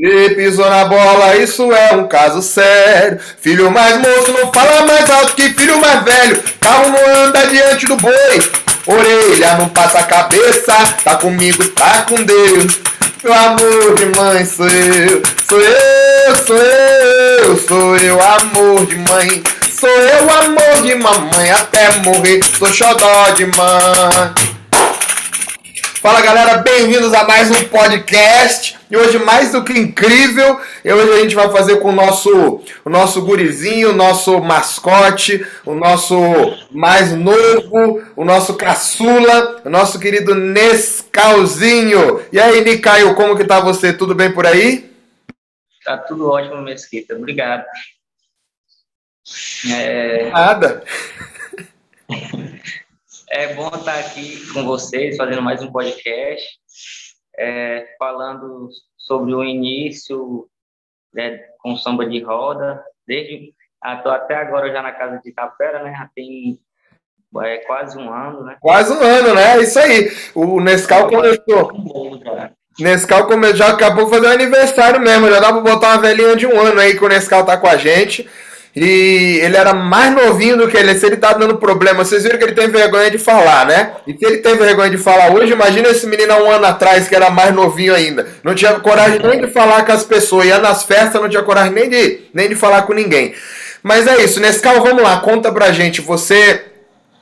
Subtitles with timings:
[0.00, 3.18] E pisou na bola, isso é um caso sério.
[3.40, 6.40] Filho mais moço não fala mais alto que filho mais velho.
[6.60, 8.12] Carro não anda diante do boi.
[8.86, 10.72] Orelha não passa a cabeça.
[11.02, 12.78] Tá comigo, tá com Deus.
[13.24, 15.20] Meu amor de mãe sou eu.
[15.48, 17.58] Sou eu, sou eu.
[17.66, 19.42] Sou eu, amor de mãe.
[19.80, 21.50] Sou eu, amor de mamãe.
[21.50, 24.32] Até morrer, sou xodó de mãe.
[26.00, 28.77] Fala galera, bem-vindos a mais um podcast.
[28.90, 32.90] E hoje, mais do que incrível, hoje a gente vai fazer com o nosso, o
[32.90, 36.16] nosso gurizinho, o nosso mascote, o nosso
[36.70, 42.24] mais novo, o nosso caçula, o nosso querido Nescalzinho.
[42.32, 43.92] E aí, Nicaio, como que tá você?
[43.92, 44.90] Tudo bem por aí?
[45.84, 47.14] Tá tudo ótimo, Mesquita.
[47.14, 47.64] Obrigado.
[49.70, 50.30] É...
[50.30, 50.82] Nada.
[53.30, 56.58] É bom estar aqui com vocês, fazendo mais um podcast,
[57.38, 60.48] é, falando sobre o início
[61.14, 63.54] né, com samba de roda, desde
[63.96, 65.94] estou até agora já na casa de Tapera, né?
[65.96, 66.58] Já tem
[67.42, 68.56] é, quase um ano, né?
[68.60, 69.62] Quase um ano, né?
[69.62, 70.10] Isso aí.
[70.34, 71.72] O Nescau começou.
[72.78, 73.54] Nescau come...
[73.54, 76.80] já acabou de fazer aniversário mesmo, já dá para botar uma velhinha de um ano
[76.80, 78.28] aí que o Nescau tá com a gente.
[78.74, 80.94] E ele era mais novinho do que ele.
[80.94, 83.92] Se ele tá dando problema, vocês viram que ele tem vergonha de falar, né?
[84.06, 87.08] E se ele tem vergonha de falar hoje, imagina esse menino há um ano atrás,
[87.08, 88.26] que era mais novinho ainda.
[88.42, 90.46] Não tinha coragem nem de falar com as pessoas.
[90.46, 93.34] Ia nas festas, não tinha coragem nem de, nem de falar com ninguém.
[93.82, 96.00] Mas é isso, Nescau, vamos lá, conta pra gente.
[96.00, 96.62] Você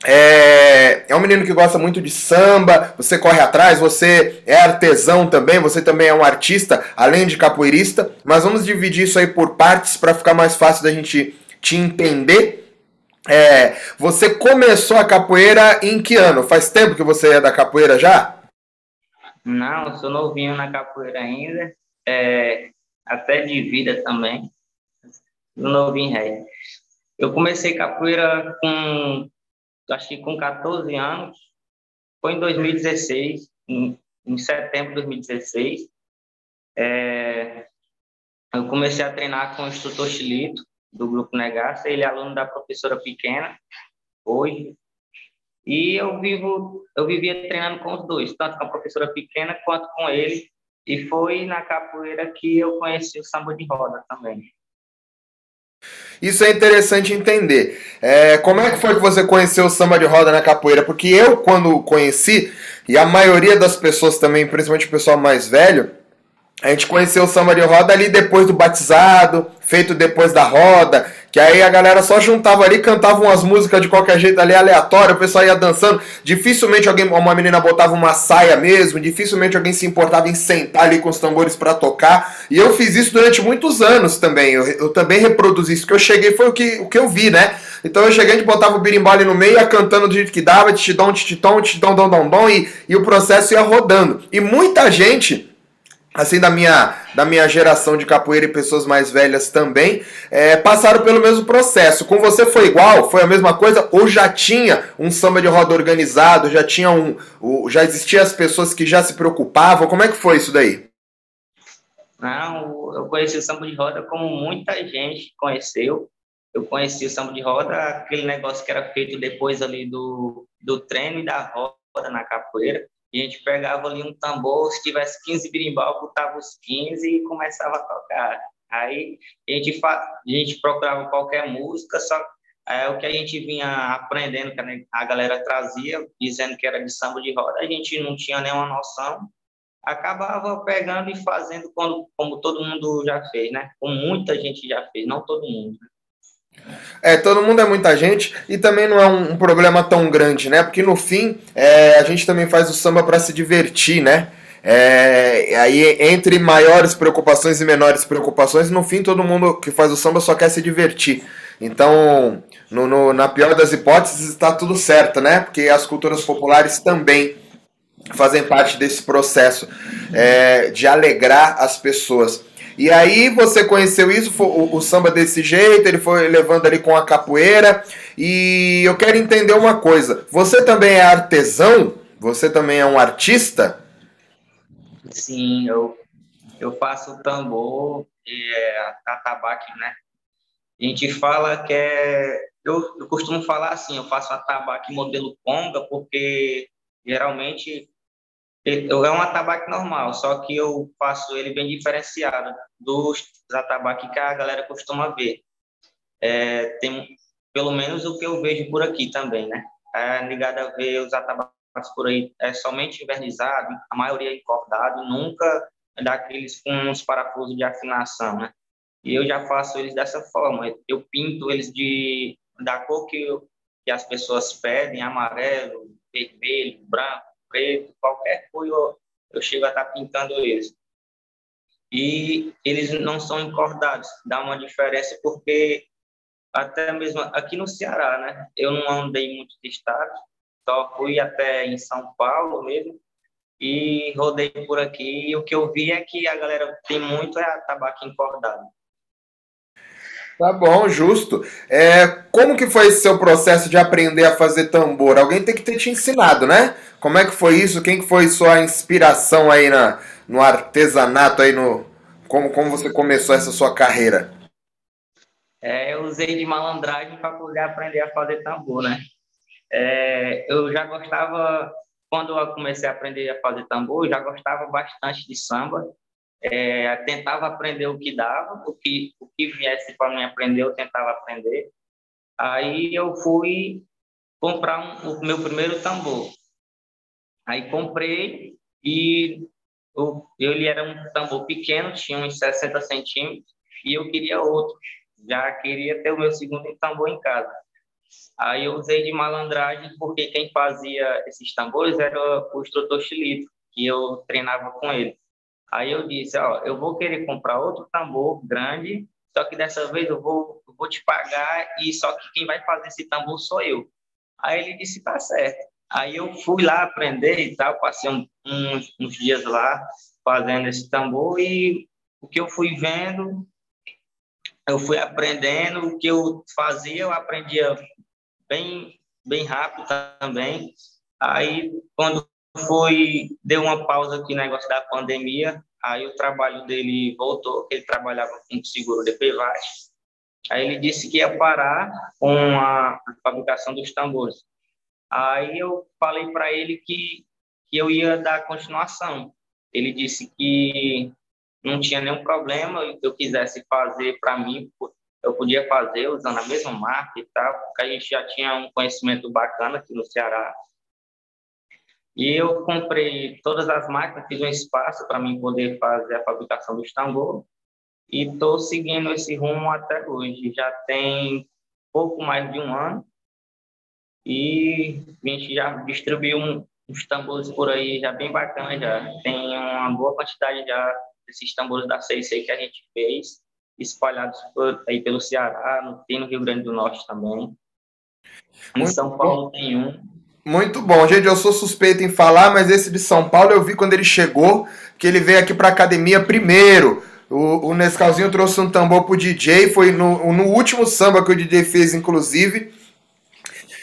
[0.05, 5.27] é, é, um menino que gosta muito de samba, você corre atrás, você é artesão
[5.27, 8.11] também, você também é um artista, além de capoeirista.
[8.23, 12.75] Mas vamos dividir isso aí por partes para ficar mais fácil da gente te entender.
[13.27, 16.43] É, você começou a capoeira em que ano?
[16.43, 18.37] Faz tempo que você é da capoeira já?
[19.43, 21.73] Não, sou novinho na capoeira ainda.
[22.07, 22.69] É,
[23.05, 24.49] até de vida também.
[25.55, 26.45] Novinho rei.
[27.17, 29.27] Eu comecei capoeira com,
[29.93, 31.37] acho que com 14 anos.
[32.21, 35.89] Foi em 2016, em, em setembro de 2016.
[36.75, 37.67] É,
[38.53, 42.45] eu comecei a treinar com o instrutor Chilito do Grupo Negaça, ele é aluno da
[42.45, 43.59] professora Pequena,
[44.25, 44.75] hoje,
[45.65, 49.87] e eu vivo, eu vivia treinando com os dois, tanto com a professora Pequena quanto
[49.95, 50.49] com ele,
[50.85, 54.53] e foi na capoeira que eu conheci o samba de roda também.
[56.21, 57.79] Isso é interessante entender.
[58.01, 60.83] É, como é que foi que você conheceu o samba de roda na capoeira?
[60.83, 62.51] Porque eu, quando conheci,
[62.87, 65.91] e a maioria das pessoas também, principalmente o pessoal mais velho,
[66.63, 71.05] a gente conheceu o samba de roda ali depois do batizado, feito depois da roda,
[71.31, 75.13] que aí a galera só juntava ali, cantava umas músicas de qualquer jeito ali aleatório,
[75.13, 76.01] o pessoal ia dançando.
[76.23, 80.97] Dificilmente alguém, uma menina botava uma saia mesmo, dificilmente alguém se importava em sentar ali
[80.97, 82.37] com os tambores para tocar.
[82.49, 84.53] E eu fiz isso durante muitos anos também.
[84.53, 87.29] Eu, eu também reproduzi isso, que eu cheguei foi o que, o que eu vi,
[87.29, 87.53] né?
[87.83, 90.41] Então eu cheguei, a gente botava o birimbau no meio, ia cantando do jeito que
[90.41, 94.23] dava, titidom, titidom, titidom, dom, dom, dom, e, e o processo ia rodando.
[94.31, 95.55] E muita gente
[96.17, 101.03] assim da minha, da minha geração de capoeira e pessoas mais velhas também, é, passaram
[101.03, 102.05] pelo mesmo processo.
[102.05, 103.11] Com você foi igual?
[103.11, 103.87] Foi a mesma coisa?
[103.91, 106.49] Ou já tinha um samba de roda organizado?
[106.49, 107.15] Já tinha um,
[107.69, 109.87] já existiam as pessoas que já se preocupavam?
[109.87, 110.89] Como é que foi isso daí?
[112.19, 116.09] Não, eu conheci o samba de roda como muita gente conheceu.
[116.51, 120.79] Eu conheci o samba de roda, aquele negócio que era feito depois ali do, do
[120.79, 125.51] treino e da roda na capoeira a gente pegava ali um tambor, se tivesse 15
[125.51, 128.41] birimbau, botava os 15 e começava a tocar.
[128.69, 132.21] Aí a gente, a gente procurava qualquer música, só
[132.67, 136.91] é, o que a gente vinha aprendendo, que a galera trazia, dizendo que era de
[136.91, 139.29] samba de roda, a gente não tinha nenhuma noção,
[139.85, 143.71] acabava pegando e fazendo como, como todo mundo já fez, né?
[143.79, 145.77] Como muita gente já fez, não todo mundo.
[145.81, 145.87] Né?
[147.01, 150.49] É, todo mundo é muita gente e também não é um, um problema tão grande,
[150.49, 150.63] né?
[150.63, 154.27] Porque no fim é, a gente também faz o samba para se divertir, né?
[154.63, 159.95] É, aí entre maiores preocupações e menores preocupações, no fim todo mundo que faz o
[159.95, 161.23] samba só quer se divertir.
[161.59, 165.39] Então, no, no, na pior das hipóteses, está tudo certo, né?
[165.39, 167.35] Porque as culturas populares também
[168.13, 169.67] fazem parte desse processo
[170.13, 172.43] é, de alegrar as pessoas.
[172.77, 176.95] E aí você conheceu isso, o, o, samba desse jeito, ele foi levando ali com
[176.95, 177.83] a capoeira.
[178.15, 181.95] E eu quero entender uma coisa: você também é artesão?
[182.19, 183.83] Você também é um artista?
[185.09, 185.97] Sim, eu,
[186.59, 189.93] eu faço tambor e é, atabaque, né?
[190.79, 192.39] A gente fala que é.
[192.63, 196.69] Eu, eu costumo falar assim: eu faço atabaque modelo conga, porque
[197.05, 197.89] geralmente
[198.69, 204.33] é um atabaque normal, só que eu faço ele bem diferenciado dos atabaques que a
[204.33, 205.41] galera costuma ver.
[206.21, 207.07] É, tem
[207.53, 209.63] pelo menos o que eu vejo por aqui também, né?
[209.95, 211.53] É ligado a ver os atabaques
[211.95, 215.69] por aí é somente invernizado, a maioria encordado, nunca
[216.03, 218.51] daqueles com os parafusos de afinação, né?
[219.03, 223.47] E eu já faço eles dessa forma, eu pinto eles de da cor que, eu,
[223.85, 228.99] que as pessoas pedem, amarelo, vermelho, branco, preto, qualquer eu,
[229.31, 230.75] eu chego a estar tá pintando eles.
[231.91, 235.87] E eles não são encordados, dá uma diferença porque
[236.53, 238.47] até mesmo aqui no Ceará, né?
[238.55, 240.11] Eu não andei muito de estado,
[240.67, 242.99] só fui até em São Paulo mesmo
[243.59, 245.29] e rodei por aqui.
[245.29, 248.67] E o que eu vi é que a galera tem muito é a tabaco encordado.
[250.37, 251.43] Tá bom, justo.
[251.67, 255.17] É, como que foi esse seu processo de aprender a fazer tambor?
[255.17, 256.75] Alguém tem que ter te ensinado, né?
[256.99, 257.81] Como é que foi isso?
[257.81, 261.85] Quem que foi sua inspiração aí na, no artesanato aí no
[262.27, 264.31] como como você começou essa sua carreira?
[265.59, 268.99] É, eu usei de malandragem para poder aprender a fazer tambor, né?
[269.71, 271.71] É, eu já gostava
[272.09, 275.83] quando eu comecei a aprender a fazer tambor, eu já gostava bastante de samba
[276.41, 280.73] é, tentava aprender o que dava, o que, o que viesse para mim aprender, eu
[280.73, 281.71] tentava aprender.
[282.37, 283.83] Aí eu fui
[284.39, 286.31] comprar um, o meu primeiro tambor.
[287.47, 289.47] Aí comprei e
[289.95, 293.51] eu, ele era um tambor pequeno, tinha uns 60 centímetros,
[293.83, 294.77] e eu queria outro.
[295.27, 297.51] Já queria ter o meu segundo tambor em casa.
[298.37, 302.19] Aí eu usei de malandragem, porque quem fazia esses tambores era
[302.53, 305.17] o instrutor Chilito, que eu treinava com ele.
[305.71, 310.07] Aí eu disse, ó, eu vou querer comprar outro tambor grande, só que dessa vez
[310.09, 313.61] eu vou, eu vou te pagar e só que quem vai fazer esse tambor sou
[313.61, 313.89] eu.
[314.39, 315.67] Aí ele disse, tá certo.
[315.89, 319.87] Aí eu fui lá aprender e tal, passei um, uns, uns dias lá
[320.23, 321.87] fazendo esse tambor e
[322.21, 323.47] o que eu fui vendo,
[324.67, 327.75] eu fui aprendendo, o que eu fazia, eu aprendia
[328.49, 329.87] bem, bem rápido
[330.19, 330.73] também.
[331.19, 337.15] Aí, quando foi, deu uma pausa aqui no negócio da pandemia, aí o trabalho dele
[337.17, 339.59] voltou, ele trabalhava com seguro de PVAT.
[340.49, 344.43] Aí ele disse que ia parar com a fabricação dos tambores.
[345.09, 347.25] Aí eu falei para ele que,
[347.69, 349.33] que eu ia dar continuação.
[349.73, 351.11] Ele disse que
[351.63, 354.71] não tinha nenhum problema, se eu quisesse fazer para mim,
[355.23, 358.71] eu podia fazer usando a mesma marca e tal, porque a gente já tinha um
[358.71, 360.53] conhecimento bacana aqui no Ceará
[362.17, 366.75] e eu comprei todas as máquinas, fiz um espaço para mim poder fazer a fabricação
[366.75, 367.45] dos tambores
[368.09, 370.51] e estou seguindo esse rumo até hoje.
[370.51, 371.47] Já tem
[371.93, 373.05] pouco mais de um ano
[374.25, 379.21] e a gente já distribuiu uns tambores por aí já bem bacana já.
[379.21, 380.95] Tem uma boa quantidade já
[381.27, 383.41] desses tambores da CIC que a gente fez,
[383.77, 387.55] espalhados por, aí pelo Ceará, tem no Rio Grande do Norte também.
[388.75, 390.16] Em São Paulo tem um.
[390.47, 391.05] Muito bom.
[391.09, 394.05] Gente, eu sou suspeito em falar, mas esse de São Paulo eu vi quando ele
[394.05, 394.65] chegou,
[394.97, 397.03] que ele veio aqui pra academia primeiro.
[397.29, 401.35] O, o Nescalzinho trouxe um tambor pro DJ, foi no, no último samba que o
[401.35, 402.71] DJ fez, inclusive.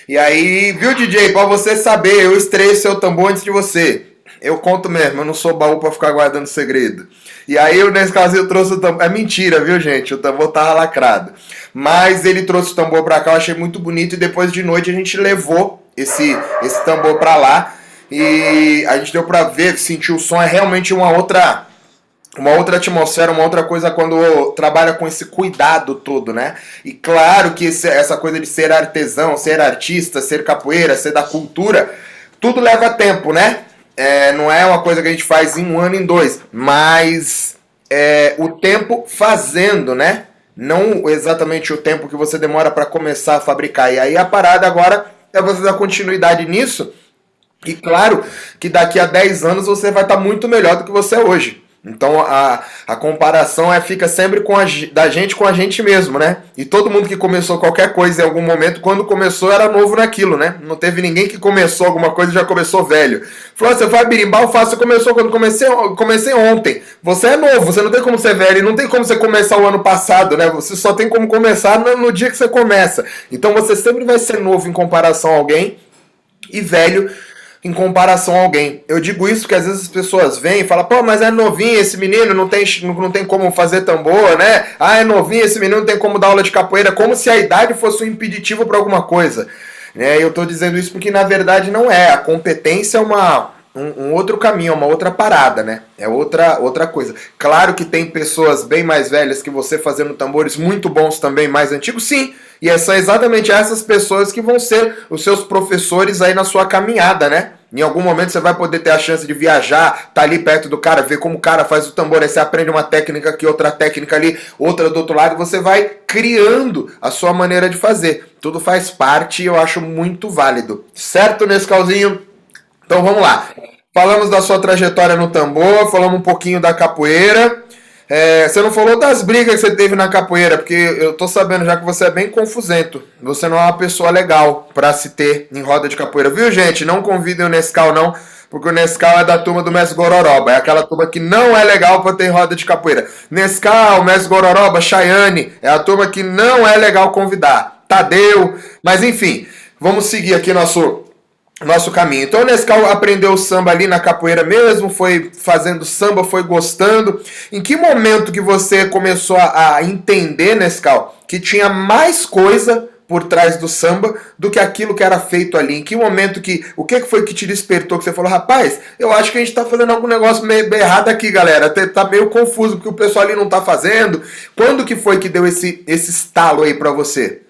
[0.09, 4.07] E aí, viu, DJ, pra você saber, eu estrei seu tambor antes de você.
[4.41, 7.07] Eu conto mesmo, eu não sou baú pra ficar guardando segredo.
[7.47, 9.03] E aí o Nescalzinho trouxe o tambor.
[9.03, 10.15] É mentira, viu, gente?
[10.15, 11.35] O tambor tava lacrado.
[11.75, 14.15] Mas ele trouxe o tambor pra cá, eu achei muito bonito.
[14.15, 17.74] E depois de noite a gente levou esse, esse tambor para lá
[18.10, 21.67] e a gente deu para ver, sentir o som é realmente uma outra
[22.36, 26.56] uma outra atmosfera, uma outra coisa quando trabalha com esse cuidado todo, né?
[26.84, 31.22] E claro que esse, essa coisa de ser artesão, ser artista, ser capoeira, ser da
[31.22, 31.94] cultura,
[32.41, 33.60] tudo leva tempo, né?
[33.96, 37.55] É, não é uma coisa que a gente faz em um ano, em dois, mas
[37.89, 40.27] é, o tempo fazendo, né?
[40.56, 43.93] Não exatamente o tempo que você demora para começar a fabricar.
[43.94, 46.93] E aí a parada agora é você dar continuidade nisso.
[47.67, 48.22] E claro
[48.60, 51.64] que daqui a 10 anos você vai estar muito melhor do que você é hoje.
[51.84, 56.19] Então a, a comparação é fica sempre com a, da gente com a gente mesmo,
[56.19, 56.38] né?
[56.56, 60.38] E todo mundo que começou qualquer coisa em algum momento, quando começou era novo naquilo,
[60.38, 60.55] né?
[60.62, 63.26] Não teve ninguém que começou alguma coisa e já começou velho.
[63.55, 66.82] Falou, você vai birimbau, faço, começou quando comecei, comecei ontem.
[67.03, 69.67] Você é novo, você não tem como ser velho, não tem como você começar o
[69.67, 70.48] ano passado, né?
[70.50, 73.05] Você só tem como começar no, no dia que você começa.
[73.31, 75.76] Então você sempre vai ser novo em comparação a alguém
[76.50, 77.10] e velho
[77.65, 78.85] em comparação a alguém.
[78.87, 81.81] Eu digo isso porque às vezes as pessoas vêm e falam, pô, mas é novinho
[81.81, 84.67] esse menino, não tem, não tem como fazer tambor, né?
[84.79, 87.37] Ah, é novinho esse menino, não tem como dar aula de capoeira, como se a
[87.37, 89.49] idade fosse um impeditivo para alguma coisa.
[89.97, 92.11] É, eu estou dizendo isso porque na verdade não é.
[92.11, 95.83] A competência é uma, um, um, outro caminho, uma outra parada, né?
[95.99, 97.15] É outra, outra coisa.
[97.37, 101.73] Claro que tem pessoas bem mais velhas que você fazendo tambores muito bons também, mais
[101.73, 102.35] antigos, sim.
[102.63, 106.67] E é são exatamente essas pessoas que vão ser os seus professores aí na sua
[106.67, 107.55] caminhada, né?
[107.73, 110.79] Em algum momento você vai poder ter a chance de viajar, tá ali perto do
[110.79, 113.73] cara, ver como o cara faz o tambor, aí você aprende uma técnica aqui, outra
[113.73, 118.37] técnica ali, outra do outro lado, você vai criando a sua maneira de fazer.
[118.41, 120.85] Tudo faz parte e eu acho muito válido.
[120.95, 122.33] Certo, Nescalzinho?
[122.84, 123.48] Então vamos lá.
[123.94, 127.62] Falamos da sua trajetória no tambor, falamos um pouquinho da capoeira.
[128.08, 131.64] É, você não falou das brigas que você teve na capoeira, porque eu tô sabendo
[131.64, 133.03] já que você é bem confusento.
[133.22, 136.84] Você não é uma pessoa legal para se ter em roda de capoeira, viu, gente?
[136.84, 138.14] Não convidem o Nescau, não,
[138.50, 140.53] porque o Nescau é da turma do Mestre Gororoba.
[140.53, 143.06] É aquela turma que não é legal para ter em roda de capoeira.
[143.31, 147.84] Nescau, Mestre Gororoba, Chayane, é a turma que não é legal convidar.
[147.88, 149.46] Tadeu, mas enfim,
[149.81, 151.04] vamos seguir aqui nosso
[151.65, 152.25] nosso caminho.
[152.25, 157.21] Então o Nescau aprendeu samba ali na capoeira mesmo, foi fazendo samba, foi gostando.
[157.53, 163.59] Em que momento que você começou a, entender, Nescau, que tinha mais coisa por trás
[163.59, 165.77] do samba do que aquilo que era feito ali?
[165.77, 166.65] Em que momento que.
[166.77, 167.99] O que foi que te despertou?
[167.99, 171.09] Que você falou, rapaz, eu acho que a gente tá fazendo algum negócio meio errado
[171.09, 171.69] aqui, galera.
[171.69, 174.23] Tá meio confuso porque o pessoal ali não tá fazendo.
[174.56, 177.44] Quando que foi que deu esse, esse estalo aí para você?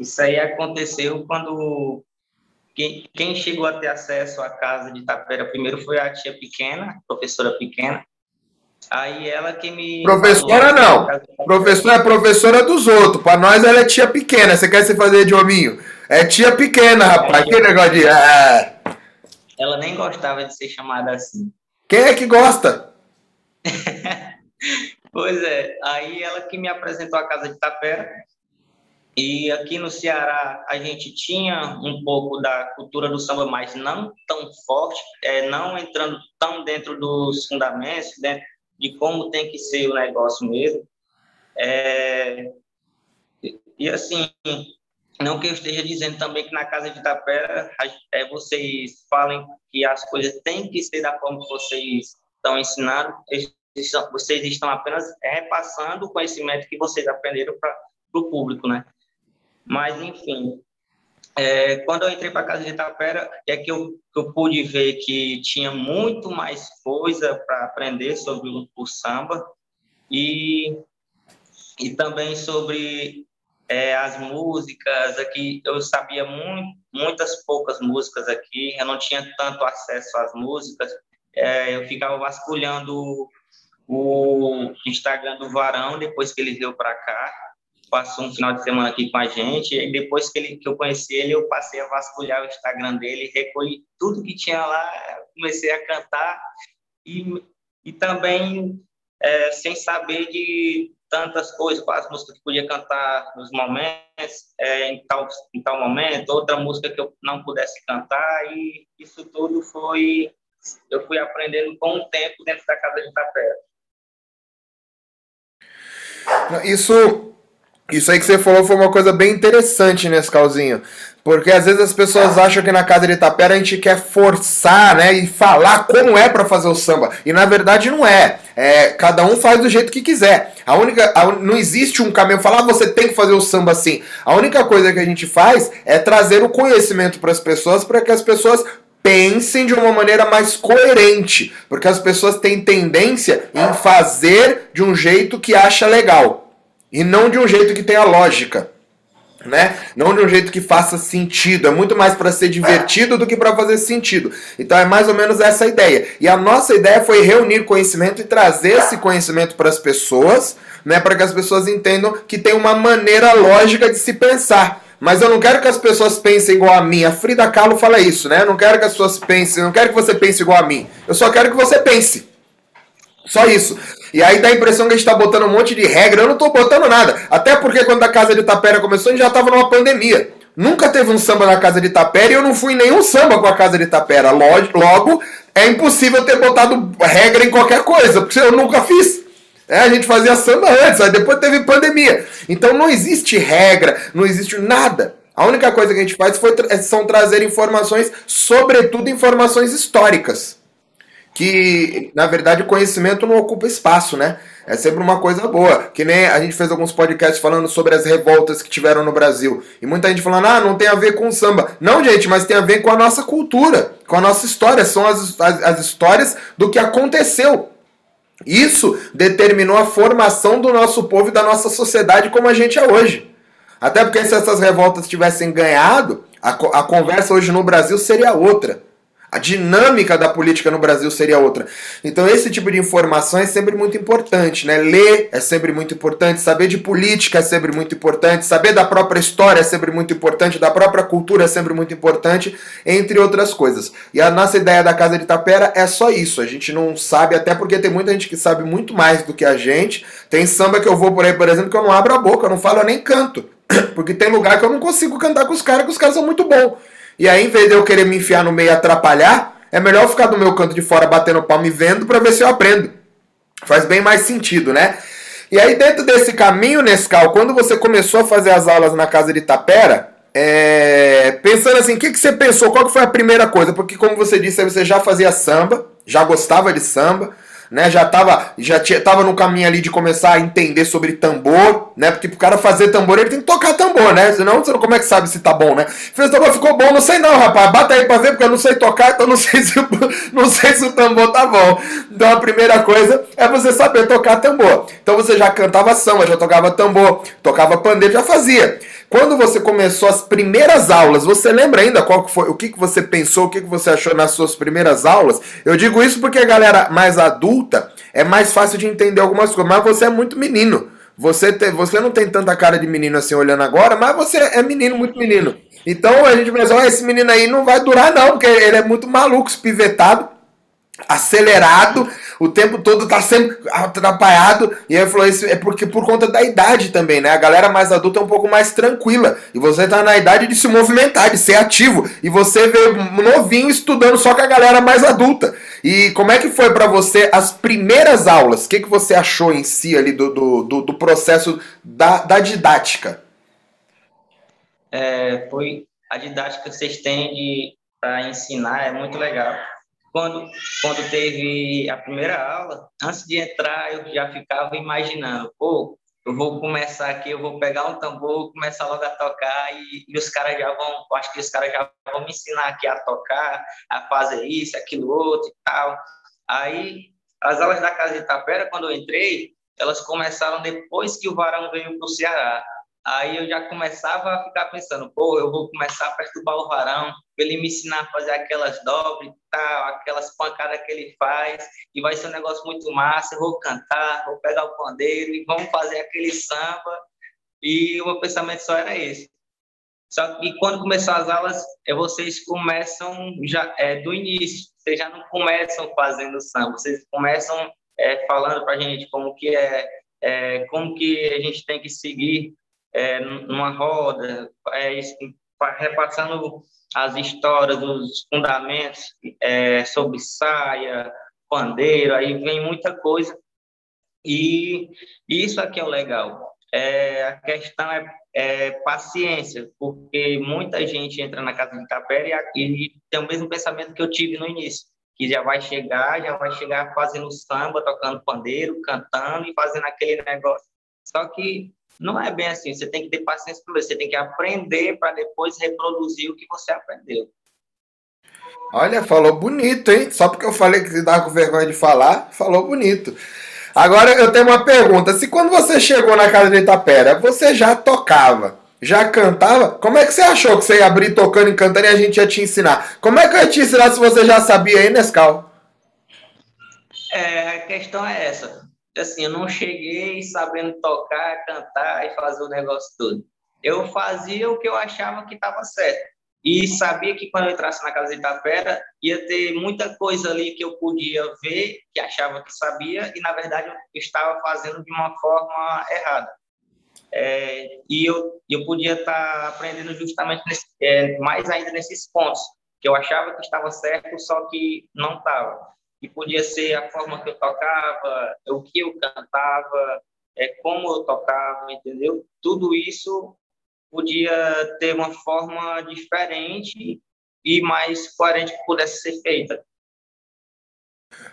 [0.00, 2.02] Isso aí aconteceu quando
[2.74, 6.98] quem, quem, chegou a ter acesso à casa de Tapera primeiro foi a tia pequena,
[7.06, 8.02] professora pequena.
[8.90, 10.02] Aí ela que me.
[10.02, 11.06] Professora não.
[11.44, 13.22] Professora é professora dos outros.
[13.22, 14.56] Para nós ela é tia pequena.
[14.56, 15.78] Você quer se fazer de hominho?
[16.08, 17.46] É tia pequena, rapaz.
[17.46, 18.06] É, que negócio de.
[18.06, 18.80] É.
[19.58, 21.52] Ela nem gostava de ser chamada assim.
[21.86, 22.94] Quem é que gosta?
[25.12, 25.76] pois é.
[25.84, 28.10] Aí ela que me apresentou a casa de Tapera.
[29.16, 34.12] E aqui no Ceará a gente tinha um pouco da cultura do samba, mas não
[34.26, 38.44] tão forte, é, não entrando tão dentro dos fundamentos, dentro
[38.78, 40.86] de como tem que ser o negócio mesmo.
[41.58, 42.52] É,
[43.78, 44.30] e assim,
[45.20, 47.70] não que eu esteja dizendo também que na casa de Itapera
[48.12, 53.14] é, vocês falem que as coisas têm que ser da forma que vocês estão ensinando,
[54.12, 57.76] vocês estão apenas repassando o conhecimento que vocês aprenderam para
[58.14, 58.84] o público, né?
[59.64, 60.60] Mas, enfim,
[61.36, 64.62] é, quando eu entrei para a Casa de Itapera, é que eu, que eu pude
[64.62, 69.42] ver que tinha muito mais coisa para aprender sobre o, o, samba
[70.10, 70.76] e,
[71.78, 73.26] e também sobre
[73.68, 75.18] é, as músicas.
[75.18, 80.90] Aqui eu sabia muito, muitas poucas músicas aqui, eu não tinha tanto acesso às músicas.
[81.34, 83.28] É, eu ficava vasculhando
[83.86, 87.49] o Instagram do Varão depois que ele veio para cá
[87.90, 90.76] passou um final de semana aqui com a gente, e depois que, ele, que eu
[90.76, 95.70] conheci ele, eu passei a vasculhar o Instagram dele, recolhi tudo que tinha lá, comecei
[95.70, 96.40] a cantar,
[97.04, 97.44] e,
[97.84, 98.80] e também
[99.20, 105.04] é, sem saber de tantas coisas, quais músicas que podia cantar nos momentos, é, em,
[105.06, 110.32] tal, em tal momento, outra música que eu não pudesse cantar, e isso tudo foi,
[110.88, 113.56] eu fui aprendendo com o tempo dentro da Casa de Tapera.
[116.64, 117.30] Isso
[117.92, 120.80] isso aí que você falou foi uma coisa bem interessante nesse calzinho.
[121.22, 124.96] Porque às vezes as pessoas acham que na casa de Itapera a gente quer forçar,
[124.96, 125.12] né?
[125.12, 127.10] E falar como é para fazer o samba.
[127.26, 128.38] E na verdade não é.
[128.56, 128.88] é.
[128.88, 130.54] Cada um faz do jeito que quiser.
[130.64, 131.12] A única.
[131.14, 132.40] A, não existe um caminho.
[132.40, 134.02] Falar ah, você tem que fazer o samba assim.
[134.24, 138.00] A única coisa que a gente faz é trazer o conhecimento para as pessoas para
[138.00, 138.64] que as pessoas
[139.02, 141.52] pensem de uma maneira mais coerente.
[141.68, 146.39] Porque as pessoas têm tendência em fazer de um jeito que acha legal.
[146.92, 148.70] E não de um jeito que tenha lógica.
[149.44, 149.74] Né?
[149.96, 153.36] Não de um jeito que faça sentido, é muito mais para ser divertido do que
[153.36, 154.30] para fazer sentido.
[154.58, 156.06] Então é mais ou menos essa ideia.
[156.20, 161.00] E a nossa ideia foi reunir conhecimento e trazer esse conhecimento para as pessoas, né,
[161.00, 164.84] para que as pessoas entendam que tem uma maneira lógica de se pensar.
[165.00, 167.04] Mas eu não quero que as pessoas pensem igual a mim.
[167.04, 168.42] A Frida Kahlo fala isso, né?
[168.42, 170.86] Eu não quero que as pessoas pensem, não quero que você pense igual a mim.
[171.08, 172.28] Eu só quero que você pense.
[173.26, 173.78] Só isso.
[174.12, 176.22] E aí dá a impressão que a gente tá botando um monte de regra.
[176.22, 177.16] Eu não tô botando nada.
[177.30, 180.30] Até porque quando a Casa de Tapera começou, a gente já tava numa pandemia.
[180.56, 183.38] Nunca teve um samba na Casa de Tapera e eu não fui em nenhum samba
[183.38, 184.30] com a Casa de Tapera.
[184.30, 185.22] Logo,
[185.54, 189.20] é impossível ter botado regra em qualquer coisa, porque eu nunca fiz.
[189.68, 192.26] É, a gente fazia samba antes, aí depois teve pandemia.
[192.48, 195.14] Então não existe regra, não existe nada.
[195.36, 200.59] A única coisa que a gente faz foi, são trazer informações, sobretudo informações históricas.
[201.32, 204.38] Que, na verdade, o conhecimento não ocupa espaço, né?
[204.66, 205.84] É sempre uma coisa boa.
[205.94, 209.62] Que nem a gente fez alguns podcasts falando sobre as revoltas que tiveram no Brasil.
[209.80, 211.72] E muita gente falando, ah, não tem a ver com samba.
[211.80, 214.84] Não, gente, mas tem a ver com a nossa cultura, com a nossa história.
[214.84, 217.70] São as, as, as histórias do que aconteceu.
[218.44, 222.86] Isso determinou a formação do nosso povo e da nossa sociedade como a gente é
[222.90, 223.30] hoje.
[223.80, 228.82] Até porque se essas revoltas tivessem ganhado, a, a conversa hoje no Brasil seria outra.
[229.32, 231.66] A dinâmica da política no Brasil seria outra.
[232.02, 234.78] Então esse tipo de informação é sempre muito importante, né?
[234.78, 239.20] Ler é sempre muito importante, saber de política é sempre muito importante, saber da própria
[239.20, 243.92] história é sempre muito importante, da própria cultura é sempre muito importante, entre outras coisas.
[244.12, 246.40] E a nossa ideia da Casa de Tapera é só isso.
[246.40, 249.44] A gente não sabe, até porque tem muita gente que sabe muito mais do que
[249.44, 250.04] a gente.
[250.28, 252.46] Tem samba que eu vou por aí, por exemplo, que eu não abro a boca,
[252.46, 253.44] eu não falo, eu nem canto.
[253.94, 256.26] Porque tem lugar que eu não consigo cantar com os caras, que os caras são
[256.26, 256.74] muito bons.
[257.20, 260.04] E aí, em vez de eu querer me enfiar no meio e atrapalhar, é melhor
[260.04, 262.48] eu ficar do meu canto de fora batendo palma e vendo para ver se eu
[262.48, 262.90] aprendo.
[263.66, 264.96] Faz bem mais sentido, né?
[265.52, 269.34] E aí, dentro desse caminho, Nescau, quando você começou a fazer as aulas na casa
[269.34, 271.32] de Tapera, é...
[271.42, 272.72] pensando assim, o que, que você pensou?
[272.72, 273.74] Qual que foi a primeira coisa?
[273.74, 277.34] Porque, como você disse, você já fazia samba, já gostava de samba
[277.70, 277.90] né?
[277.90, 282.10] Já estava já tinha, tava no caminho ali de começar a entender sobre tambor, né?
[282.10, 284.32] Porque pro cara fazer tambor, ele tem que tocar tambor, né?
[284.32, 285.86] Senão você não como é que sabe se tá bom, né?
[285.88, 287.70] Fez tambor, ficou bom, não sei não, rapaz.
[287.70, 289.74] Bata aí pra ver, porque eu não sei tocar, então não sei se,
[290.32, 291.80] não sei se o tambor tá bom.
[292.10, 294.86] Então a primeira coisa é você saber tocar tambor.
[295.02, 298.80] Então você já cantava samba, já tocava tambor, tocava pandeiro, já fazia.
[299.10, 302.78] Quando você começou as primeiras aulas, você lembra ainda qual que foi, o que, que
[302.78, 305.40] você pensou, o que, que você achou nas suas primeiras aulas?
[305.64, 309.68] Eu digo isso porque a galera mais adulta é mais fácil de entender algumas coisas,
[309.68, 310.92] mas você é muito menino.
[311.18, 314.62] Você, te, você não tem tanta cara de menino assim olhando agora, mas você é
[314.62, 315.56] menino, muito menino.
[315.84, 319.08] Então a gente pensa, esse menino aí não vai durar não, porque ele é muito
[319.08, 320.28] maluco, espivetado
[321.08, 324.76] acelerado, o tempo todo tá sempre atrapalhado.
[324.88, 327.30] E aí falou isso é porque por conta da idade também, né?
[327.30, 329.38] A galera mais adulta é um pouco mais tranquila.
[329.52, 332.08] E você tá na idade de se movimentar, de ser ativo.
[332.22, 332.92] E você vê
[333.22, 335.54] novinho estudando só com a galera mais adulta.
[335.84, 338.64] E como é que foi para você as primeiras aulas?
[338.64, 342.38] O que, que você achou em si ali do, do, do, do processo da, da
[342.38, 343.22] didática?
[344.92, 349.54] É, foi a didática que vocês têm para ensinar é muito legal
[350.12, 350.50] quando,
[350.82, 356.60] quando teve a primeira aula, antes de entrar, eu já ficava imaginando, pô, eu vou
[356.60, 360.58] começar aqui, eu vou pegar um tambor, começar logo a tocar e, e os caras
[360.58, 364.46] já vão, acho que os caras já vão me ensinar aqui a tocar, a fazer
[364.46, 365.98] isso, aquilo outro e tal.
[366.46, 367.06] Aí,
[367.42, 371.70] as aulas da Casa de Itapera, quando eu entrei, elas começaram depois que o Varão
[371.70, 372.64] veio para o Ceará.
[373.06, 377.12] Aí eu já começava a ficar pensando, pô, eu vou começar a perturbar o varão,
[377.38, 382.14] ele me ensinar a fazer aquelas dobras tal, aquelas pancadas que ele faz, e vai
[382.14, 386.00] ser um negócio muito massa, eu vou cantar, vou pegar o pandeiro e vamos fazer
[386.00, 387.00] aquele samba.
[387.62, 389.30] E o meu pensamento só era esse.
[390.10, 395.08] Só que quando começam as aulas, é, vocês começam já é, do início, vocês já
[395.08, 399.88] não começam fazendo samba, vocês começam é, falando para a gente como que é,
[400.20, 402.54] é, como que a gente tem que seguir
[402.92, 405.00] é, numa roda, é,
[405.78, 406.62] repassando
[406.94, 411.12] as histórias, os fundamentos é, sobre saia,
[411.48, 413.36] pandeiro, aí vem muita coisa.
[414.24, 414.90] E
[415.28, 416.50] isso aqui é o legal.
[416.72, 422.86] É, a questão é, é, paciência, porque muita gente entra na casa de Tapera e,
[422.86, 426.36] e tem o mesmo pensamento que eu tive no início, que já vai chegar, já
[426.36, 430.68] vai chegar fazendo samba, tocando pandeiro, cantando e fazendo aquele negócio.
[431.04, 432.72] Só que não é bem assim.
[432.72, 433.86] Você tem que ter paciência primeiro.
[433.86, 437.28] Você tem que aprender para depois reproduzir o que você aprendeu.
[438.72, 440.10] Olha, falou bonito, hein?
[440.10, 443.14] Só porque eu falei que você estava com vergonha de falar, falou bonito.
[443.74, 445.12] Agora eu tenho uma pergunta.
[445.12, 450.06] Se quando você chegou na casa de Itapera, você já tocava, já cantava, como é
[450.06, 452.40] que você achou que você ia abrir tocando e cantando e a gente ia te
[452.40, 452.96] ensinar?
[453.00, 455.52] Como é que eu ia te ensinar se você já sabia aí, Nescau?
[457.12, 462.48] É, a questão é essa assim, eu não cheguei sabendo tocar, cantar e fazer o
[462.48, 463.24] negócio todo.
[463.62, 466.10] Eu fazia o que eu achava que estava certo.
[466.42, 470.52] E sabia que quando eu entrasse na casa de Itapera, ia ter muita coisa ali
[470.52, 474.90] que eu podia ver, que achava que sabia, e na verdade eu estava fazendo de
[474.90, 476.32] uma forma errada.
[477.12, 482.40] É, e eu, eu podia estar tá aprendendo justamente nesse, é, mais ainda nesses pontos,
[482.80, 487.22] que eu achava que estava certo, só que não estava e podia ser a forma
[487.22, 490.02] que eu tocava, o que eu cantava,
[490.36, 492.24] é como eu tocava, entendeu?
[492.40, 493.36] Tudo isso
[493.90, 497.00] podia ter uma forma diferente
[497.44, 499.62] e mais coerente que pudesse ser feita.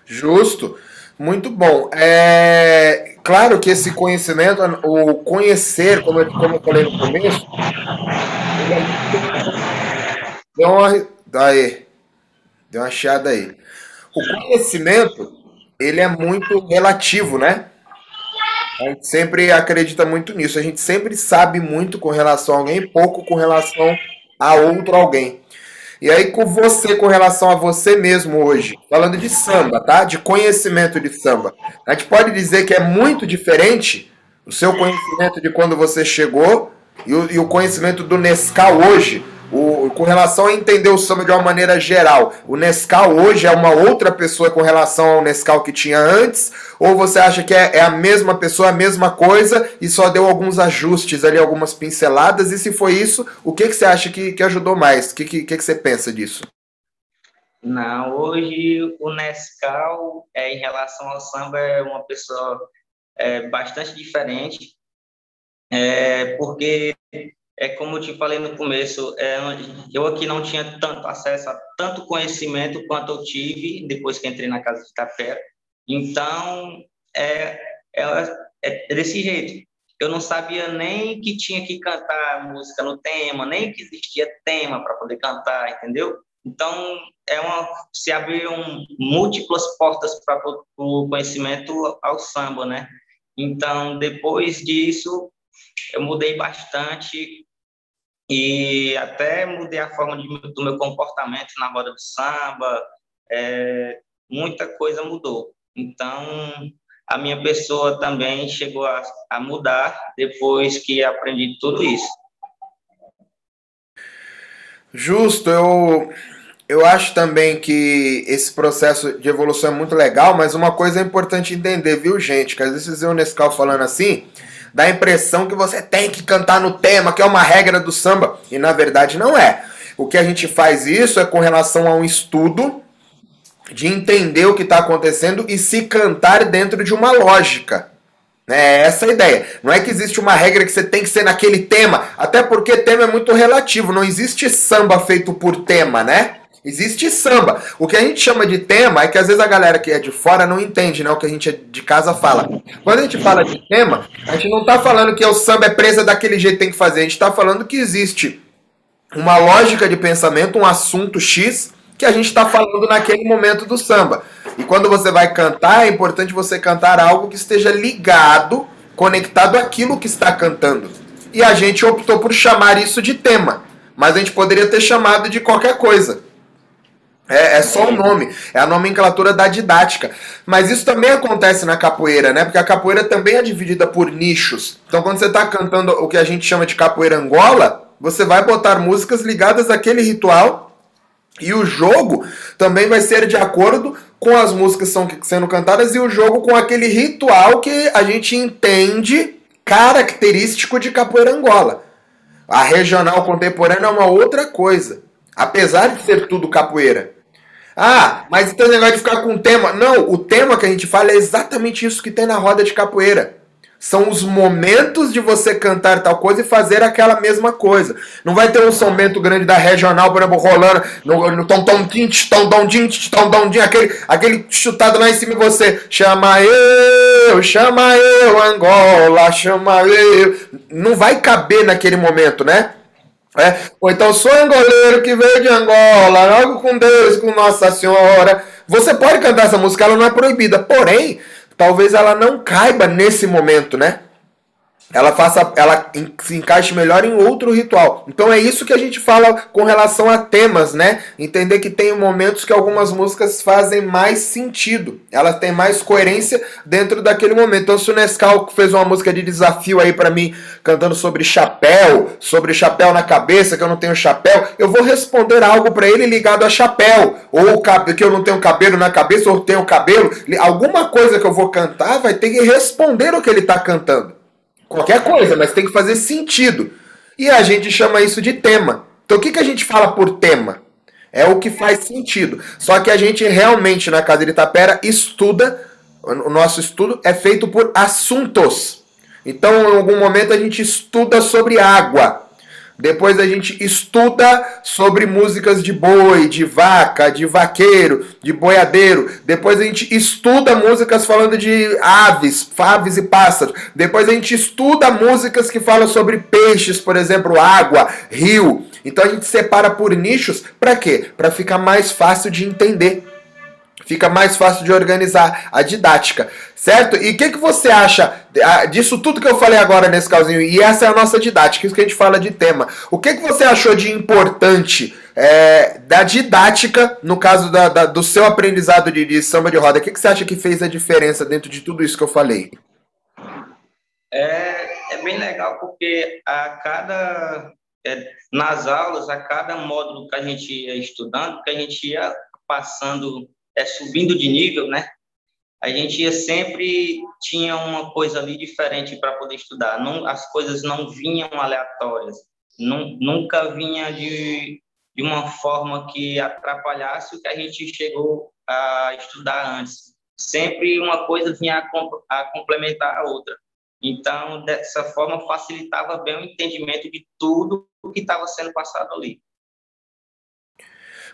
[0.05, 0.77] Justo.
[1.19, 1.89] Muito bom.
[1.93, 7.47] É claro que esse conhecimento, o conhecer, como eu, como eu falei no começo,
[10.55, 11.87] deu uma, daí,
[12.69, 13.57] deu uma chiada aí.
[14.17, 15.31] O conhecimento,
[15.79, 17.65] ele é muito relativo, né?
[18.79, 20.57] A gente sempre acredita muito nisso.
[20.57, 23.95] A gente sempre sabe muito com relação a alguém, pouco com relação
[24.39, 25.41] a outro alguém.
[25.99, 30.03] E aí, com você, com relação a você mesmo hoje, falando de samba, tá?
[30.03, 31.53] De conhecimento de samba.
[31.87, 34.11] A gente pode dizer que é muito diferente
[34.45, 36.71] o seu conhecimento de quando você chegou
[37.05, 41.23] e o, e o conhecimento do Nescau hoje o, com relação a entender o samba
[41.23, 45.63] de uma maneira geral, o Nescau hoje é uma outra pessoa com relação ao Nescau
[45.63, 46.51] que tinha antes?
[46.79, 50.25] Ou você acha que é, é a mesma pessoa, a mesma coisa e só deu
[50.27, 52.51] alguns ajustes ali, algumas pinceladas?
[52.51, 55.11] E se foi isso, o que, que você acha que, que ajudou mais?
[55.11, 56.43] O que, que, que você pensa disso?
[57.63, 62.59] Não, hoje o Nescau, é, em relação ao samba, é uma pessoa
[63.17, 64.75] é, bastante diferente,
[65.71, 66.95] é, porque
[67.59, 69.37] é como eu te falei no começo, é,
[69.91, 74.47] eu aqui não tinha tanto acesso a tanto conhecimento quanto eu tive depois que entrei
[74.47, 75.39] na casa de Tapera.
[75.87, 76.83] Então,
[77.15, 77.59] é,
[77.95, 79.65] é, é desse jeito.
[79.99, 84.83] Eu não sabia nem que tinha que cantar música no tema, nem que existia tema
[84.83, 86.15] para poder cantar, entendeu?
[86.45, 90.39] Então, é uma, se abriram múltiplas portas para
[90.77, 92.87] o conhecimento ao samba, né?
[93.35, 95.31] Então, depois disso,
[95.93, 97.46] eu mudei bastante
[98.29, 102.83] e até mudei a forma de, do meu comportamento na roda de samba,
[103.31, 105.53] é, muita coisa mudou.
[105.75, 106.71] Então,
[107.07, 112.07] a minha pessoa também chegou a, a mudar depois que aprendi tudo isso.
[114.93, 116.11] Justo, eu,
[116.67, 121.03] eu acho também que esse processo de evolução é muito legal, mas uma coisa é
[121.03, 122.55] importante entender, viu, gente?
[122.55, 124.27] Que às vezes vocês veem o Nescau falando assim,
[124.73, 127.91] dá a impressão que você tem que cantar no tema, que é uma regra do
[127.91, 129.63] samba, e na verdade não é.
[129.97, 132.81] O que a gente faz isso é com relação a um estudo
[133.71, 137.89] de entender o que está acontecendo e se cantar dentro de uma lógica.
[138.49, 139.45] É essa a ideia.
[139.61, 142.77] Não é que existe uma regra que você tem que ser naquele tema, até porque
[142.77, 143.91] tema é muito relativo.
[143.91, 146.37] Não existe samba feito por tema, né?
[146.67, 147.63] Existe samba.
[147.79, 149.99] O que a gente chama de tema é que às vezes a galera que é
[149.99, 152.61] de fora não entende né, o que a gente de casa fala.
[152.83, 155.69] Quando a gente fala de tema, a gente não está falando que o samba é
[155.69, 156.99] presa daquele jeito que tem que fazer.
[156.99, 158.41] A gente está falando que existe
[159.15, 163.77] uma lógica de pensamento, um assunto X que a gente está falando naquele momento do
[163.77, 164.23] samba.
[164.57, 169.97] E quando você vai cantar, é importante você cantar algo que esteja ligado, conectado àquilo
[169.97, 170.89] que está cantando.
[171.33, 173.63] E a gente optou por chamar isso de tema.
[173.95, 176.26] Mas a gente poderia ter chamado de qualquer coisa.
[177.29, 180.11] É, é, só o nome, é a nomenclatura da didática.
[180.45, 182.45] Mas isso também acontece na capoeira, né?
[182.45, 184.79] Porque a capoeira também é dividida por nichos.
[184.87, 188.45] Então, quando você está cantando o que a gente chama de capoeira angola, você vai
[188.45, 190.67] botar músicas ligadas àquele ritual
[191.39, 192.25] e o jogo
[192.57, 196.41] também vai ser de acordo com as músicas que são sendo cantadas e o jogo
[196.41, 201.83] com aquele ritual que a gente entende característico de capoeira angola.
[202.47, 205.03] A regional contemporânea é uma outra coisa,
[205.35, 207.16] apesar de ser tudo capoeira.
[207.79, 209.71] Ah, mas então o negócio de ficar com o tema.
[209.71, 212.73] Não, o tema que a gente fala é exatamente isso que tem na roda de
[212.73, 213.37] capoeira.
[213.79, 217.95] São os momentos de você cantar tal coisa e fazer aquela mesma coisa.
[218.25, 221.85] Não vai ter um somente grande da regional, por exemplo, rolando no, no tom tom
[221.85, 225.79] tint, tom tom tint, tom tom tint, aquele, aquele chutado lá em cima e você
[225.91, 230.35] chama eu, chama eu, Angola, chama eu.
[230.71, 232.71] Não vai caber naquele momento, né?
[233.37, 233.55] É?
[233.79, 238.43] Ou então, sou angoleiro que veio de Angola, logo com Deus, com Nossa Senhora.
[238.67, 240.57] Você pode cantar essa música, ela não é proibida.
[240.57, 241.19] Porém,
[241.55, 243.99] talvez ela não caiba nesse momento, né?
[244.93, 248.05] Ela faça, ela se encaixe melhor em outro ritual.
[248.07, 250.99] Então é isso que a gente fala com relação a temas, né?
[251.19, 257.01] Entender que tem momentos que algumas músicas fazem mais sentido, elas têm mais coerência dentro
[257.01, 257.63] daquele momento.
[257.63, 262.11] Então se o Nescau fez uma música de desafio aí para mim, cantando sobre chapéu,
[262.19, 266.05] sobre chapéu na cabeça, que eu não tenho chapéu, eu vou responder algo para ele
[266.05, 267.61] ligado a chapéu, ou
[267.95, 271.49] que eu não tenho cabelo na cabeça, ou tenho cabelo, alguma coisa que eu vou
[271.49, 274.16] cantar vai ter que responder o que ele está cantando.
[274.67, 276.71] Qualquer coisa, mas tem que fazer sentido.
[277.17, 278.85] E a gente chama isso de tema.
[279.05, 280.61] Então o que, que a gente fala por tema?
[281.11, 282.41] É o que faz sentido.
[282.59, 285.65] Só que a gente realmente na Casa de Itapera estuda,
[286.03, 288.83] o nosso estudo é feito por assuntos.
[289.25, 292.26] Então, em algum momento, a gente estuda sobre água.
[292.79, 299.09] Depois a gente estuda sobre músicas de boi, de vaca, de vaqueiro, de boiadeiro.
[299.25, 303.55] Depois a gente estuda músicas falando de aves, aves e pássaros.
[303.73, 308.65] Depois a gente estuda músicas que falam sobre peixes, por exemplo, água, rio.
[308.85, 311.07] Então a gente separa por nichos para quê?
[311.17, 313.03] Para ficar mais fácil de entender.
[313.87, 316.97] Fica mais fácil de organizar a didática, certo?
[316.97, 320.41] E o que, que você acha ah, disso tudo que eu falei agora nesse casinho?
[320.41, 322.67] E essa é a nossa didática, isso que a gente fala de tema.
[322.91, 328.03] O que, que você achou de importante é, da didática, no caso da, da, do
[328.03, 329.79] seu aprendizado de, de samba de roda?
[329.79, 332.09] O que, que você acha que fez a diferença dentro de tudo isso que eu
[332.09, 332.51] falei?
[334.13, 337.53] É, é bem legal porque a cada
[337.85, 342.13] é, nas aulas, a cada módulo que a gente ia estudando, que a gente ia
[342.45, 344.87] passando é, subindo de nível, né?
[345.61, 349.83] A gente ia sempre tinha uma coisa ali diferente para poder estudar.
[349.83, 352.15] Não, as coisas não vinham aleatórias.
[352.59, 354.61] Nunca vinha de,
[354.95, 359.95] de uma forma que atrapalhasse o que a gente chegou a estudar antes.
[360.19, 363.35] Sempre uma coisa vinha a, a complementar a outra.
[363.81, 369.21] Então, dessa forma, facilitava bem o entendimento de tudo o que estava sendo passado ali.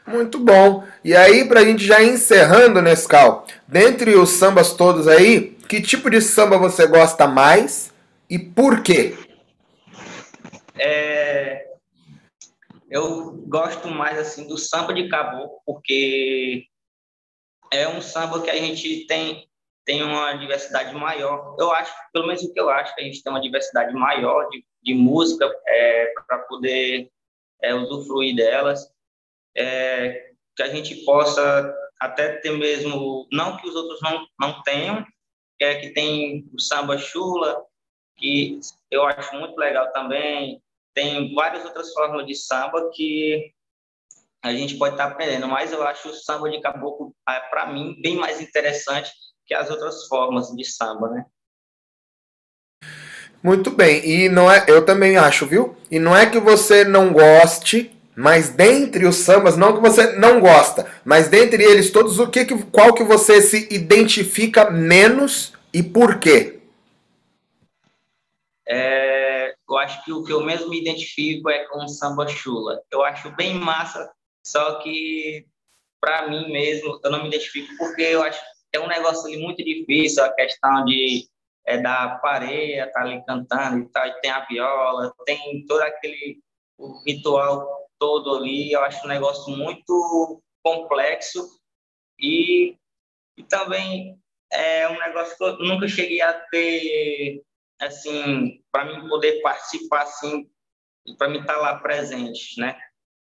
[0.06, 0.84] Muito bom.
[1.04, 6.22] E aí, pra gente já encerrando, Nescau, dentre os sambas todos aí, que tipo de
[6.22, 7.94] samba você gosta mais
[8.30, 9.16] e por quê?
[10.78, 11.68] É,
[12.90, 16.66] eu gosto mais assim do samba de caboclo, porque
[17.72, 19.48] é um samba que a gente tem
[19.86, 21.58] tem uma diversidade maior.
[21.60, 24.48] Eu acho, pelo menos o que eu acho, que a gente tem uma diversidade maior
[24.50, 27.12] de, de música é, para poder
[27.62, 28.90] é, usufruir delas
[29.56, 35.06] é, que a gente possa até ter mesmo, não que os outros não, não tenham,
[35.58, 37.64] que é que tem o samba chula,
[38.18, 38.60] que
[38.92, 40.62] eu acho muito legal também,
[40.94, 43.52] tem várias outras formas de samba que
[44.44, 47.98] a gente pode estar aprendendo, mas eu acho o samba de caboclo, ah, para mim,
[48.02, 49.12] bem mais interessante
[49.46, 51.26] que as outras formas de samba, né?
[53.42, 55.76] Muito bem, e não é, eu também acho, viu?
[55.90, 60.40] E não é que você não goste mas dentre os sambas, não que você não
[60.40, 66.20] gosta, mas dentre eles todos, o que, qual que você se identifica menos e por
[66.20, 66.60] quê?
[68.68, 72.82] É, eu acho que o que eu mesmo me identifico é com o samba chula.
[72.92, 74.12] Eu acho bem massa,
[74.46, 75.46] só que
[76.00, 79.38] para mim mesmo eu não me identifico porque eu acho que é um negócio ali
[79.38, 81.28] muito difícil a questão de
[81.66, 86.40] é, da pareia tá ali cantando e tal, e tem a viola, tem todo aquele
[87.06, 88.70] ritual todo ali.
[88.70, 91.42] Eu acho um negócio muito complexo
[92.20, 92.78] e,
[93.38, 94.20] e também
[94.52, 97.42] é um negócio que eu nunca cheguei a ter,
[97.80, 100.50] assim, para mim poder participar, assim,
[101.18, 102.78] para mim estar tá lá presente, né?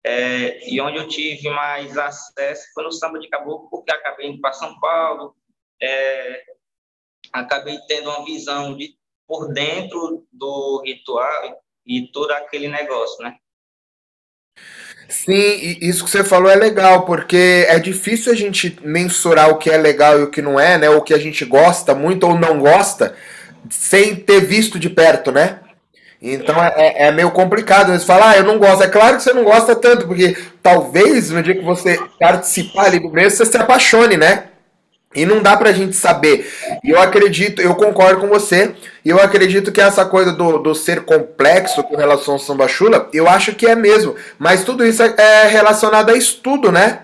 [0.04, 4.40] É, e onde eu tive mais acesso foi no samba de caboclo, porque acabei indo
[4.40, 5.36] para São Paulo,
[5.80, 6.44] é,
[7.32, 13.38] acabei tendo uma visão de por dentro do ritual e todo aquele negócio, né?
[15.08, 19.70] Sim, isso que você falou é legal, porque é difícil a gente mensurar o que
[19.70, 20.88] é legal e o que não é, né?
[20.90, 23.14] O que a gente gosta muito ou não gosta,
[23.70, 25.58] sem ter visto de perto, né?
[26.20, 27.92] Então é, é, é meio complicado.
[27.92, 28.82] Você falar, ah, eu não gosto.
[28.82, 32.98] É claro que você não gosta tanto, porque talvez no dia que você participar ali
[32.98, 34.44] do mês, você se apaixone, né?
[35.14, 36.50] E não dá pra gente saber.
[36.82, 38.74] E eu acredito, eu concordo com você,
[39.04, 43.08] e eu acredito que essa coisa do, do ser complexo com relação ao samba chula,
[43.12, 44.16] eu acho que é mesmo.
[44.38, 47.00] Mas tudo isso é, é relacionado a estudo, né?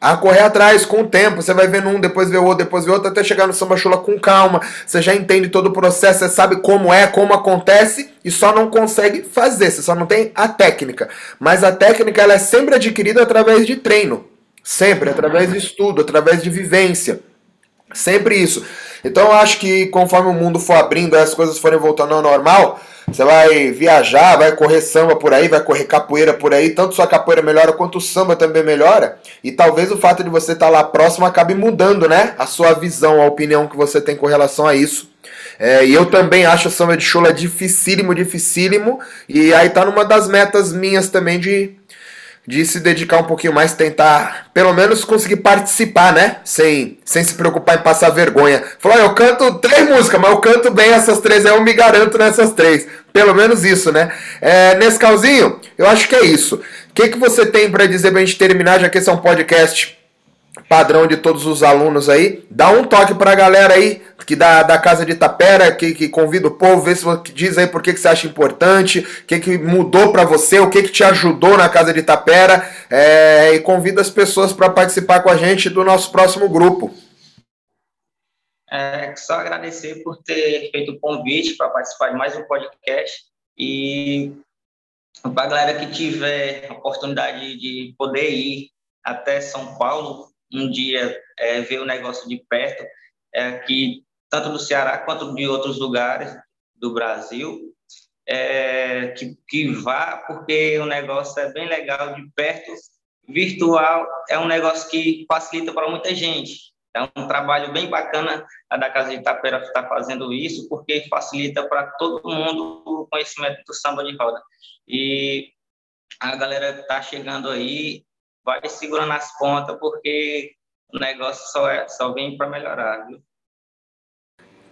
[0.00, 1.42] A correr atrás com o tempo.
[1.42, 3.76] Você vai vendo um, depois vê o outro, depois vê outro, até chegar no samba
[3.76, 4.60] chula com calma.
[4.86, 8.70] Você já entende todo o processo, você sabe como é, como acontece, e só não
[8.70, 9.72] consegue fazer.
[9.72, 11.08] Você só não tem a técnica.
[11.40, 14.24] Mas a técnica ela é sempre adquirida através de treino.
[14.62, 17.20] Sempre, através de estudo, através de vivência.
[17.92, 18.64] Sempre isso.
[19.04, 22.80] Então eu acho que conforme o mundo for abrindo, as coisas forem voltando ao normal,
[23.10, 27.06] você vai viajar, vai correr samba por aí, vai correr capoeira por aí, tanto sua
[27.06, 29.18] capoeira melhora quanto o samba também melhora.
[29.42, 32.34] E talvez o fato de você estar lá próximo acabe mudando, né?
[32.38, 35.10] A sua visão, a opinião que você tem com relação a isso.
[35.58, 39.00] É, e eu também acho o samba de chula dificílimo, dificílimo.
[39.26, 41.77] E aí tá numa das metas minhas também de
[42.48, 46.38] de se dedicar um pouquinho mais, tentar pelo menos conseguir participar, né?
[46.46, 48.64] Sem, sem se preocupar em passar vergonha.
[48.78, 52.50] Falou, eu canto três músicas, mas eu canto bem essas três, eu me garanto nessas
[52.52, 52.86] três.
[53.12, 54.10] Pelo menos isso, né?
[54.40, 56.54] É, nesse calzinho, eu acho que é isso.
[56.54, 59.18] O que, que você tem para dizer pra gente terminar, já que esse é um
[59.18, 59.97] podcast
[60.68, 62.44] padrão de todos os alunos aí.
[62.50, 66.06] Dá um toque para a galera aí que da, da Casa de Tapera, que, que
[66.06, 69.40] convida o povo, vê se diz aí por que, que você acha importante, o que,
[69.40, 73.60] que mudou para você, o que, que te ajudou na Casa de Tapera, é, e
[73.60, 76.94] convida as pessoas para participar com a gente do nosso próximo grupo.
[78.70, 83.22] É, só agradecer por ter feito o convite para participar de mais um podcast
[83.56, 84.32] e
[85.22, 88.68] para a galera que tiver a oportunidade de poder ir
[89.02, 92.84] até São Paulo um dia é, ver o negócio de perto,
[93.34, 96.36] é, que tanto do Ceará quanto de outros lugares
[96.74, 97.74] do Brasil,
[98.26, 102.70] é, que, que vá, porque o negócio é bem legal de perto.
[103.26, 106.72] Virtual é um negócio que facilita para muita gente.
[106.94, 111.06] É um trabalho bem bacana a da Casa de Itapera estar tá fazendo isso, porque
[111.08, 114.42] facilita para todo mundo o conhecimento do samba de roda.
[114.86, 115.52] E
[116.20, 118.04] a galera está chegando aí,
[118.48, 120.52] vai segurando as pontas, porque
[120.94, 123.20] o negócio só, é, só vem para melhorar, viu?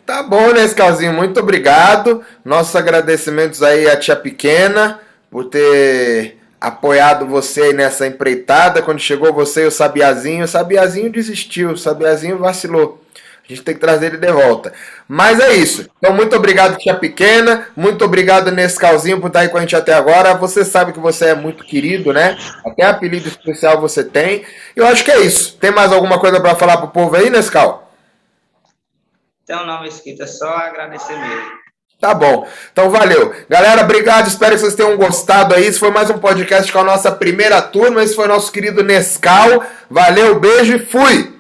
[0.07, 2.25] Tá bom, Nescalzinho, muito obrigado.
[2.43, 8.81] Nossos agradecimentos aí à tia pequena por ter apoiado você nessa empreitada.
[8.81, 13.05] Quando chegou você e o Sabiazinho, o Sabiazinho desistiu, o Sabiazinho vacilou.
[13.49, 14.73] A gente tem que trazer ele de volta.
[15.07, 15.89] Mas é isso.
[15.99, 17.69] Então, muito obrigado, tia pequena.
[17.77, 20.35] Muito obrigado, Nescalzinho, por estar aí com a gente até agora.
[20.35, 22.37] Você sabe que você é muito querido, né?
[22.65, 24.45] Até apelido especial você tem.
[24.75, 25.57] Eu acho que é isso.
[25.59, 27.89] Tem mais alguma coisa para falar pro povo aí, Nescal?
[29.47, 31.67] Tem um nome escrito, é só agradecer mesmo.
[32.01, 32.47] Tá bom.
[32.73, 33.33] Então valeu.
[33.49, 34.27] Galera, obrigado.
[34.27, 35.65] Espero que vocês tenham gostado aí.
[35.65, 38.03] Esse foi mais um podcast com a nossa primeira turma.
[38.03, 39.65] Esse foi o nosso querido Nescal.
[39.89, 41.36] Valeu, beijo e fui!